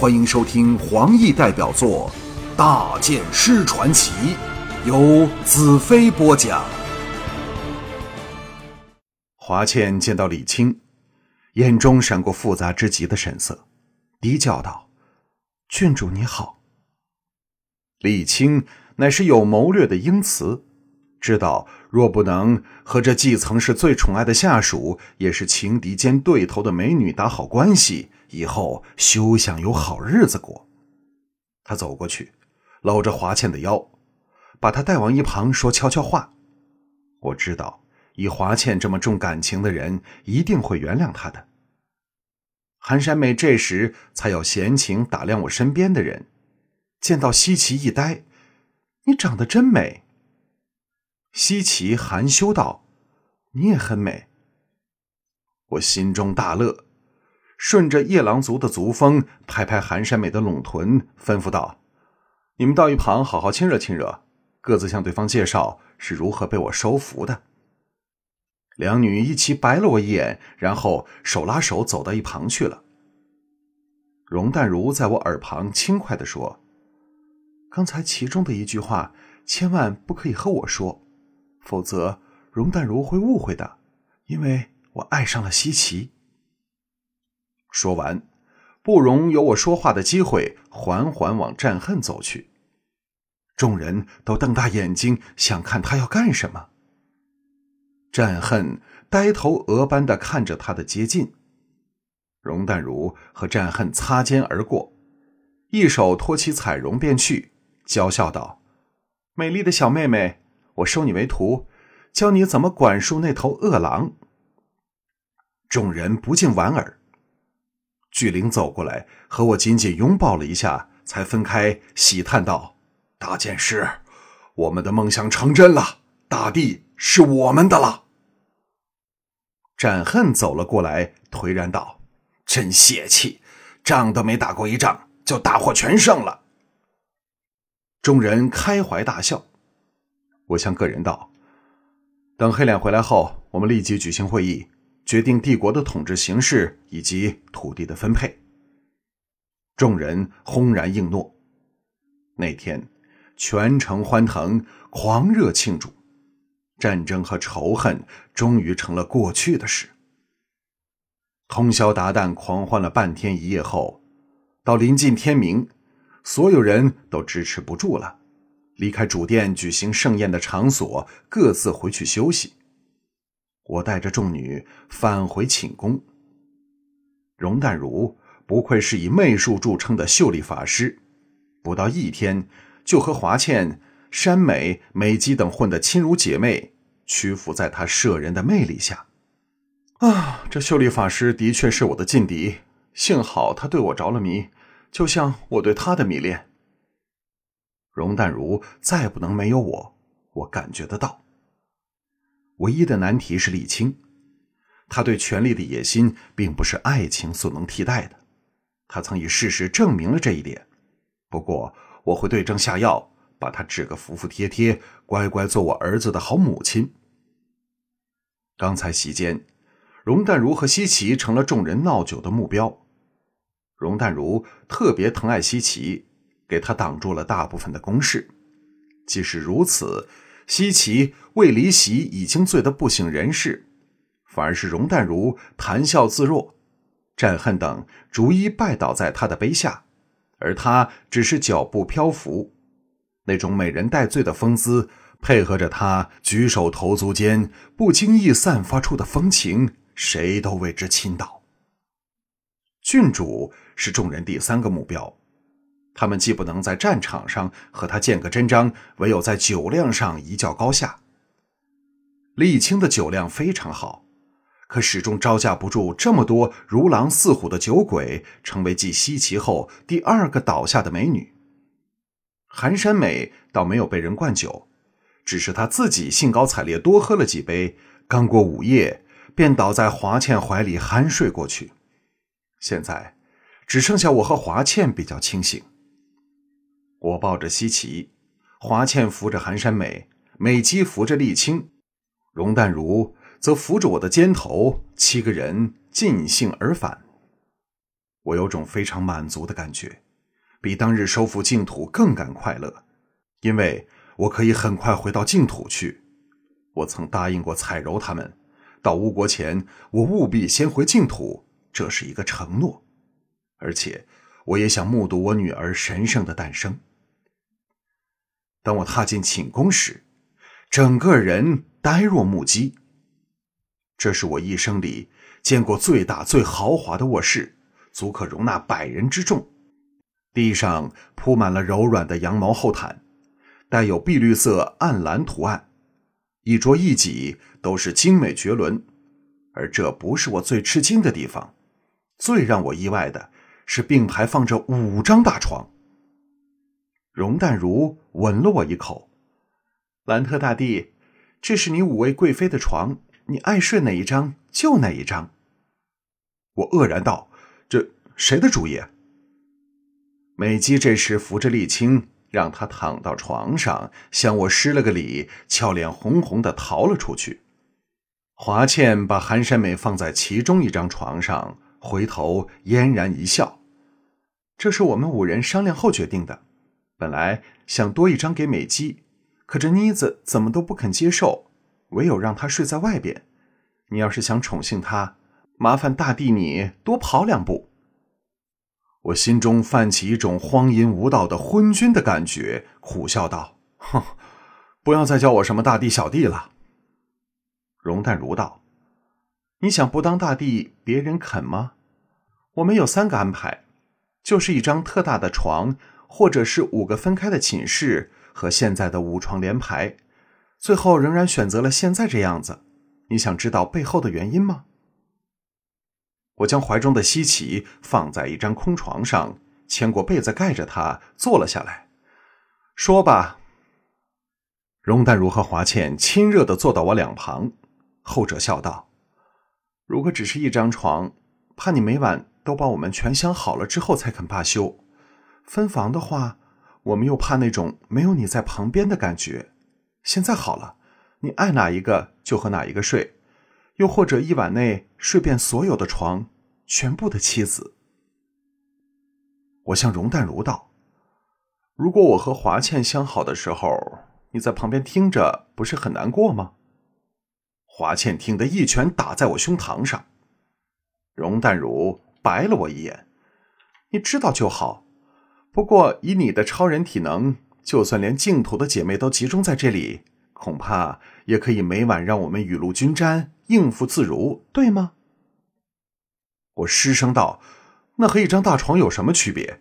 [0.00, 2.10] 欢迎收听黄奕代表作
[2.56, 4.10] 《大剑师传奇》，
[4.86, 6.64] 由子飞播讲。
[9.36, 10.80] 华倩见到李青，
[11.52, 13.66] 眼中闪过复杂之极的神色，
[14.22, 14.88] 低叫道
[15.68, 16.62] ：“郡主你好。”
[18.00, 18.64] 李青
[18.96, 20.64] 乃是有谋略的英雌，
[21.20, 28.08] 知道若不能和这既曾是最宠爱的下属，也是情敌兼对头的美女打好关系。
[28.30, 30.68] 以后休想有好日子过。
[31.62, 32.32] 他走过去，
[32.82, 33.90] 搂着华倩的腰，
[34.58, 36.32] 把她带往一旁，说悄悄话
[37.20, 41.48] ：“我知道，以华倩这么重感情的人，一定会原谅她的。”
[42.82, 46.26] 韩山妹这时才有闲情打量我身边的人，
[47.00, 48.24] 见到西岐一呆
[49.04, 50.02] ：“你长得真美。”
[51.32, 52.84] 西岐含羞道
[53.52, 54.28] ：“你也很美。”
[55.72, 56.84] 我心中大乐。
[57.62, 61.78] 顺着夜郎族的族风，拍拍寒山美的拢臀，吩咐道
[62.56, 64.22] ：“你们到一旁好好亲热亲热，
[64.62, 67.42] 各自向对方介绍是如何被我收服的。”
[68.76, 72.82] 两女一起白了我一眼，然后手拉手走到一旁去了。
[74.24, 76.60] 容淡如在我耳旁轻快地说
[77.70, 79.12] ：“刚才其中的一句话，
[79.44, 81.02] 千万不可以和我说，
[81.60, 83.76] 否则容淡如会误会的，
[84.28, 86.12] 因为我爱上了西岐。”
[87.70, 88.22] 说完，
[88.82, 92.50] 不容有我说话的机会，缓缓往战恨走去。
[93.56, 96.68] 众人都瞪大眼睛，想看他要干什么。
[98.10, 101.34] 战恨呆头鹅般的看着他的接近。
[102.40, 104.94] 容淡如和战恨擦肩而过，
[105.68, 107.52] 一手托起彩荣便去，
[107.84, 108.62] 娇笑道
[109.36, 110.40] ：“美丽的小妹妹，
[110.76, 111.68] 我收你为徒，
[112.14, 114.14] 教你怎么管束那头恶狼。”
[115.68, 116.99] 众人不禁莞尔。
[118.10, 122.76] 巨灵走过来，和我紧紧拥抱了一下，才分开，喜叹道
[123.18, 123.88] ：“大剑师，
[124.54, 128.04] 我们的梦想成真了，大地是我们的了。”
[129.78, 132.00] 战恨走了过来，颓然道
[132.44, 133.40] ：“真泄气，
[133.84, 136.42] 仗都没打过一仗，就大获全胜了。”
[138.02, 139.46] 众人开怀大笑。
[140.48, 141.30] 我向个人道
[142.36, 144.66] ：“等黑脸回来后，我们立即举行会议。”
[145.10, 148.38] 决定帝国的统治形式以及土地的分配。
[149.76, 151.34] 众人轰然应诺。
[152.36, 152.86] 那天，
[153.36, 155.88] 全城欢腾，狂热庆祝，
[156.78, 159.88] 战争和仇恨终于成了过去的事。
[161.48, 164.00] 通宵达旦狂欢了半天一夜后，
[164.62, 165.68] 到临近天明，
[166.22, 168.20] 所有人都支持不住了，
[168.76, 172.52] 离开主殿举行盛宴的场所，各自回去休息。
[173.70, 176.02] 我带着众女返回寝宫。
[177.36, 180.98] 容淡如不愧是以媚术著称的秀丽法师，
[181.62, 182.48] 不到一天
[182.84, 183.80] 就和华倩、
[184.10, 186.72] 山美、美姬等混得亲如姐妹，
[187.06, 189.06] 屈服在她摄人的魅力下。
[189.98, 192.56] 啊，这秀丽法师的确是我的劲敌，
[192.92, 194.48] 幸好她对我着了迷，
[194.90, 196.48] 就像我对她的迷恋。
[197.92, 199.94] 容淡如再不能没有我，
[200.32, 201.22] 我感觉得到。
[202.60, 203.96] 唯一的难题是李青，
[204.88, 208.16] 他对权力的野心并不是爱情所能替代的，
[208.86, 210.66] 他曾以事实证明了这一点。
[211.30, 216.92] 不过我会对症下药，把他治个服服帖帖，乖乖做我儿子的好母亲。
[218.58, 219.46] 刚才席间，
[220.04, 222.86] 容淡如和西岐成了众人闹酒的目标。
[223.74, 226.04] 容淡如特别疼爱西岐，
[226.46, 228.28] 给他挡住了大部分的攻势。
[229.06, 230.06] 即使如此。
[230.50, 233.68] 西岐为离席已经醉得不省人事，
[234.24, 236.56] 反而是容淡如谈笑自若，
[237.16, 239.84] 战恨等逐一拜倒在他的杯下，
[240.38, 242.52] 而他只是脚步漂浮，
[243.26, 244.90] 那种美人带醉的风姿，
[245.22, 251.44] 配合着他举手投足间不经意散发出的风情，谁都为之倾倒。
[252.82, 255.19] 郡主是众人第三个目标。
[255.94, 261.00] 他们既不能在战场上和他见个真章，唯有在酒量上一较高下。
[262.36, 264.04] 李青的酒量非常好，
[264.68, 271.34] 可始终招架不住这么多如狼似虎的酒鬼，成为继西岐后第二个倒下的美女。
[272.46, 274.68] 寒山美倒没有被人灌酒，
[275.24, 277.76] 只是她自己兴高采烈多喝了几杯，
[278.08, 279.04] 刚过午夜
[279.34, 281.72] 便倒在华倩怀里酣睡过去。
[282.58, 283.16] 现在
[283.66, 285.62] 只剩下我和华倩比较清醒。
[287.00, 288.10] 我抱着西岐，
[288.60, 290.08] 华倩扶着寒山美，
[290.38, 291.70] 美姬扶着沥青，
[292.32, 297.02] 容淡如则扶着我的肩头，七个人尽兴而返。
[298.22, 300.02] 我有种非常满足的感觉，
[300.60, 302.84] 比当日收复净土更感快乐，
[303.40, 306.02] 因为我可以很快回到净土去。
[306.74, 308.36] 我曾答应过彩柔他们，
[308.82, 312.84] 到吴国前，我务必先回净土，这是一个承诺。
[313.56, 314.06] 而且，
[314.44, 316.78] 我也想目睹我女儿神圣的诞生。
[318.62, 320.04] 当我踏进寝宫时，
[320.68, 322.74] 整个人呆若木鸡。
[323.96, 325.08] 这是我一生里
[325.42, 327.56] 见过最大、最豪华的卧室，
[327.92, 329.48] 足可容纳百人之众。
[330.32, 333.02] 地上铺满了柔软的羊毛厚毯，
[333.68, 335.68] 带有碧绿色暗蓝图案。
[336.44, 338.82] 一桌一几都是精美绝伦，
[339.52, 341.54] 而这不是我最吃惊的地方。
[342.16, 343.30] 最让我意外的
[343.66, 345.68] 是，并排放着五张大床。
[347.12, 349.08] 容淡如吻了我一口，
[350.04, 350.92] 兰特大帝，
[351.40, 355.30] 这是你五位贵妃的床，你爱睡哪一张就哪一张。
[356.54, 357.30] 我愕然道
[357.68, 358.80] ：“这谁的主意？”
[360.36, 362.08] 美姬这时扶着丽青。
[362.30, 367.40] 让他躺到床上，向我施了个礼，俏脸红红的逃了出去。
[368.34, 373.58] 华倩把韩山美放在其中一张床上，回头嫣然一笑
[374.56, 376.42] ：“这是我们五人商量后决定的。
[377.00, 379.02] 本来想多一张给美姬，
[379.46, 381.50] 可这妮子怎么都不肯接受，
[381.92, 383.24] 唯有让她睡在外边。
[383.88, 385.16] 你要是想宠幸她，
[385.56, 387.70] 麻烦大帝你多跑两步。”
[389.04, 394.02] 我心中泛起一种荒淫无道的昏君的感觉，苦笑道：“哼，
[394.82, 396.50] 不要再叫我什么大帝小弟了。”
[397.82, 398.60] 容淡如道
[399.60, 401.72] ：“你想不当大帝，别人肯吗？
[402.56, 403.64] 我们有三个安排，
[404.22, 405.78] 就是一张特大的床，
[406.12, 409.96] 或者是五个分开的寝室和现在的五床连排，
[410.58, 412.64] 最后仍然选择了现在这样子。
[413.10, 414.64] 你想知道背后的原因吗？”
[416.38, 421.88] 我将怀中的西奇放在一张空床上，牵过被子盖着它，坐了下来。
[422.74, 423.38] 说吧。
[424.82, 427.52] 容淡如和华倩亲热的坐到我两旁，
[428.02, 428.88] 后者笑道
[429.86, 431.12] ：“如果只是一张床，
[431.56, 434.76] 怕你每晚都把我们全想好了之后才肯罢休。
[435.50, 436.38] 分房的话，
[436.84, 439.50] 我们又怕那种没有你在旁边的感觉。
[440.04, 440.76] 现在好了，
[441.22, 443.16] 你爱哪一个就和哪一个睡。”
[443.78, 446.26] 又或者一晚内睡遍所有的床，
[446.66, 447.74] 全部的妻子。
[449.64, 450.70] 我向容淡如道
[451.74, 453.76] ：“如果我和华倩相好的时候，
[454.30, 456.52] 你在旁边听着，不是很难过吗？”
[457.66, 460.04] 华倩听得一拳打在我胸膛上。
[461.16, 463.08] 容淡如白了我一眼
[463.90, 464.84] ：“你知道就好。
[465.52, 470.02] 不过以你的超人体能，就算连净土的姐妹都集中在这里，
[470.32, 474.92] 恐怕也可以每晚让我们雨露均沾。”应付自如，对吗？
[476.54, 477.40] 我失声道
[477.98, 479.60] ：“那和一张大床有什么区别？”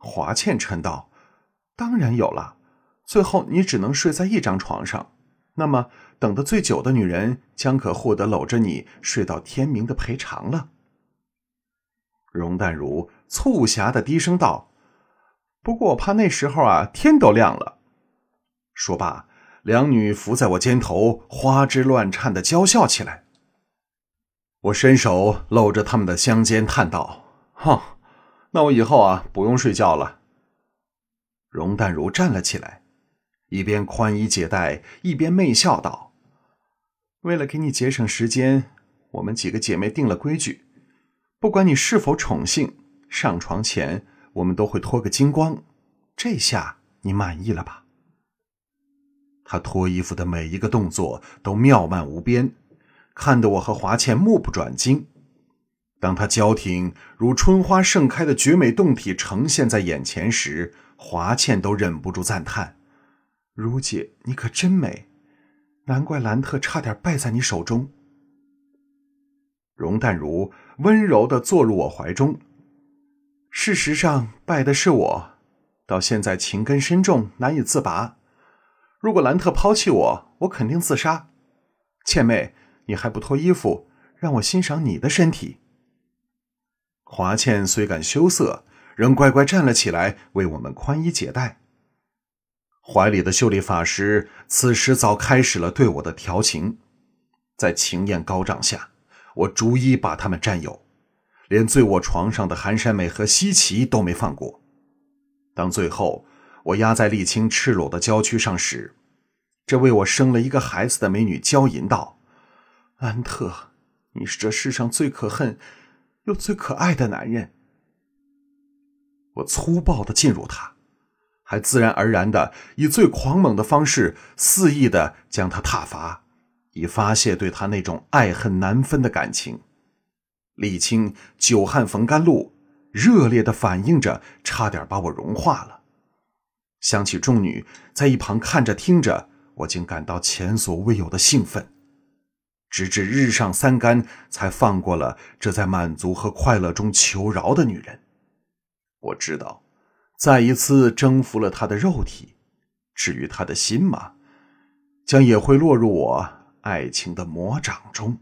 [0.00, 1.10] 华倩嗔道
[1.76, 2.56] ：“当然有了。
[3.04, 5.12] 最后你只能睡在一张床上，
[5.56, 10.70] 那么等得最久的女人将可获得搂着你睡到天明的赔偿了。”
[12.32, 14.70] 容淡如促狭的低声道
[15.66, 17.78] ：“不过我怕那时候啊，天都亮了。”
[18.72, 19.26] 说罢。
[19.62, 23.24] 两女伏在我肩头，花枝乱颤的娇笑起来。
[24.60, 27.80] 我伸手搂着他们的香肩，叹道：“哼，
[28.52, 30.20] 那我以后啊，不用睡觉了。”
[31.50, 32.82] 容淡如站了起来，
[33.48, 36.12] 一边宽衣解带，一边媚笑道
[37.22, 38.70] ：“为了给你节省时间，
[39.10, 40.64] 我们几个姐妹定了规矩，
[41.40, 42.76] 不管你是否宠幸，
[43.08, 45.62] 上床前我们都会脱个精光。
[46.16, 47.84] 这下你满意了吧？”
[49.44, 52.52] 他脱衣服的每一个动作都妙曼无边，
[53.14, 55.06] 看得我和华倩目不转睛。
[56.00, 62.76] 当他娇挺如春花盛开的绝美胴体呈现在眼前时，华倩都忍不住赞叹
[63.54, 65.08] ：“如姐，你可真美，
[65.86, 67.88] 难怪兰特差点败在你手中。”
[69.74, 72.38] 容淡如温柔地坐入我怀中。
[73.58, 75.30] 事实上，败的是我，
[75.86, 78.18] 到现在情根深重，难以自拔。
[79.00, 81.30] 如果兰特抛弃我，我肯定自杀。
[82.04, 85.56] 倩妹，你还不脱衣服，让我欣赏你的身体。
[87.02, 91.58] 华倩虽感羞涩，仍乖乖站了起来，为我们宽衣解带。
[92.82, 96.78] 怀里的秀丽法师此时早开始了对我的调情，
[97.56, 98.90] 在情焰高涨下，
[99.34, 100.85] 我逐一把他们占有，
[101.48, 104.62] 连醉卧床上的寒山美和西岐都没放过。
[105.54, 106.26] 当最后。
[106.66, 108.96] 我压在沥青赤裸的娇躯上时，
[109.66, 112.18] 这为我生了一个孩子的美女娇吟道
[112.98, 113.70] ：“安特，
[114.14, 115.60] 你是这世上最可恨
[116.24, 117.52] 又最可爱的男人。”
[119.34, 120.72] 我粗暴的进入她，
[121.44, 126.24] 还自然而然的以最狂猛的方式肆意的将她踏伐，
[126.72, 129.60] 以发泄对她那种爱恨难分的感情。
[130.56, 132.52] 李青久旱逢甘露，
[132.90, 135.82] 热烈的反应着，差点把我融化了。
[136.80, 141.68] 想起众女在一旁看着听着，我竟感到前所未有的兴奋。
[142.70, 148.00] 直至日上三竿，才放过了这在满足和快乐中求饶的女人。
[149.00, 149.62] 我知道，
[150.18, 152.34] 再一次征服了她的肉体，
[152.94, 154.14] 至于她的心嘛，
[155.04, 156.28] 将也会落入我
[156.62, 158.18] 爱情的魔掌中。